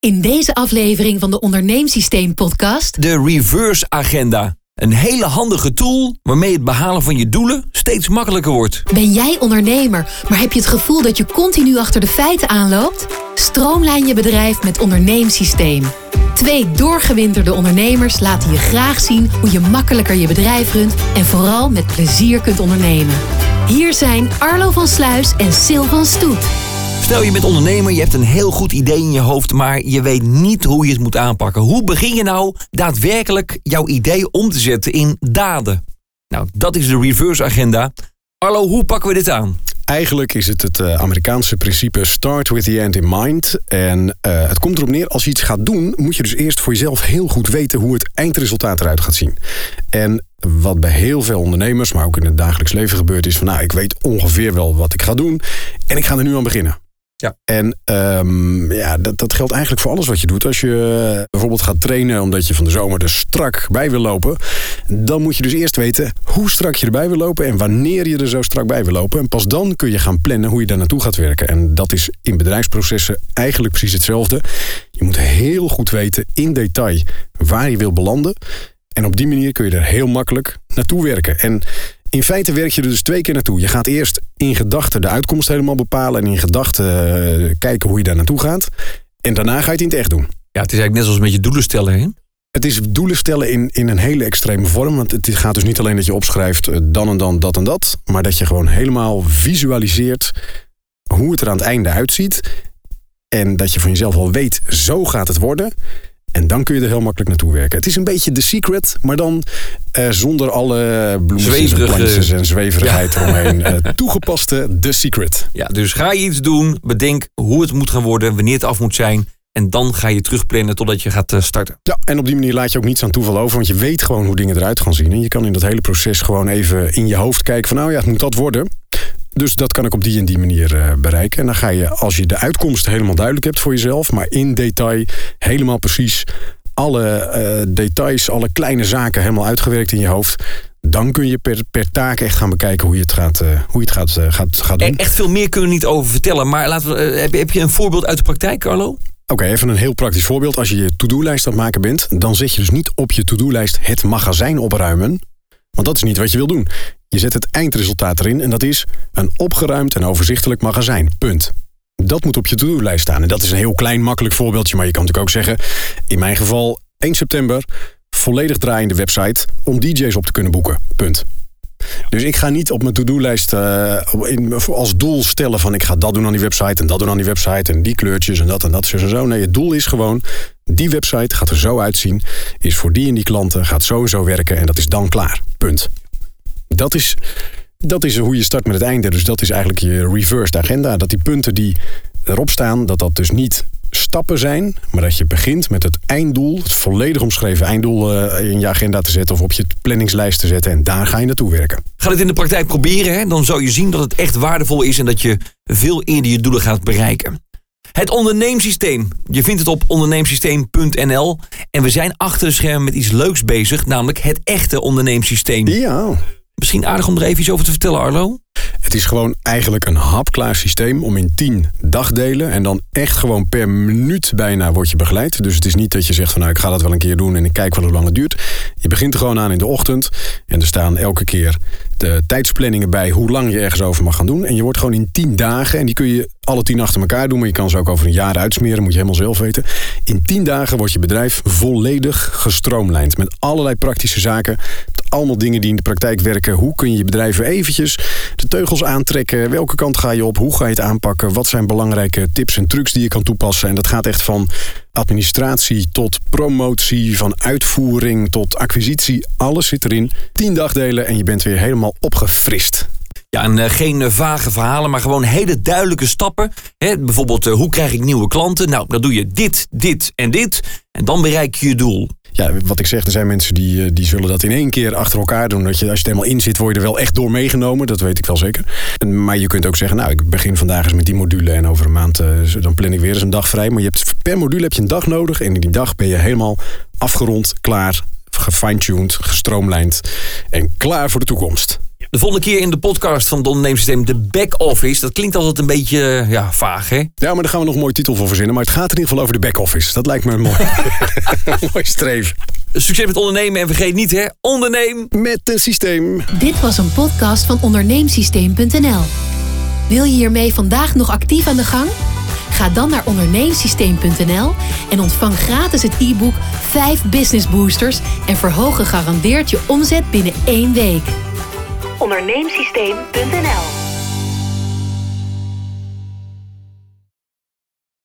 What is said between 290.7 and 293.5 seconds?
klaar voor de toekomst. De volgende keer in de podcast van het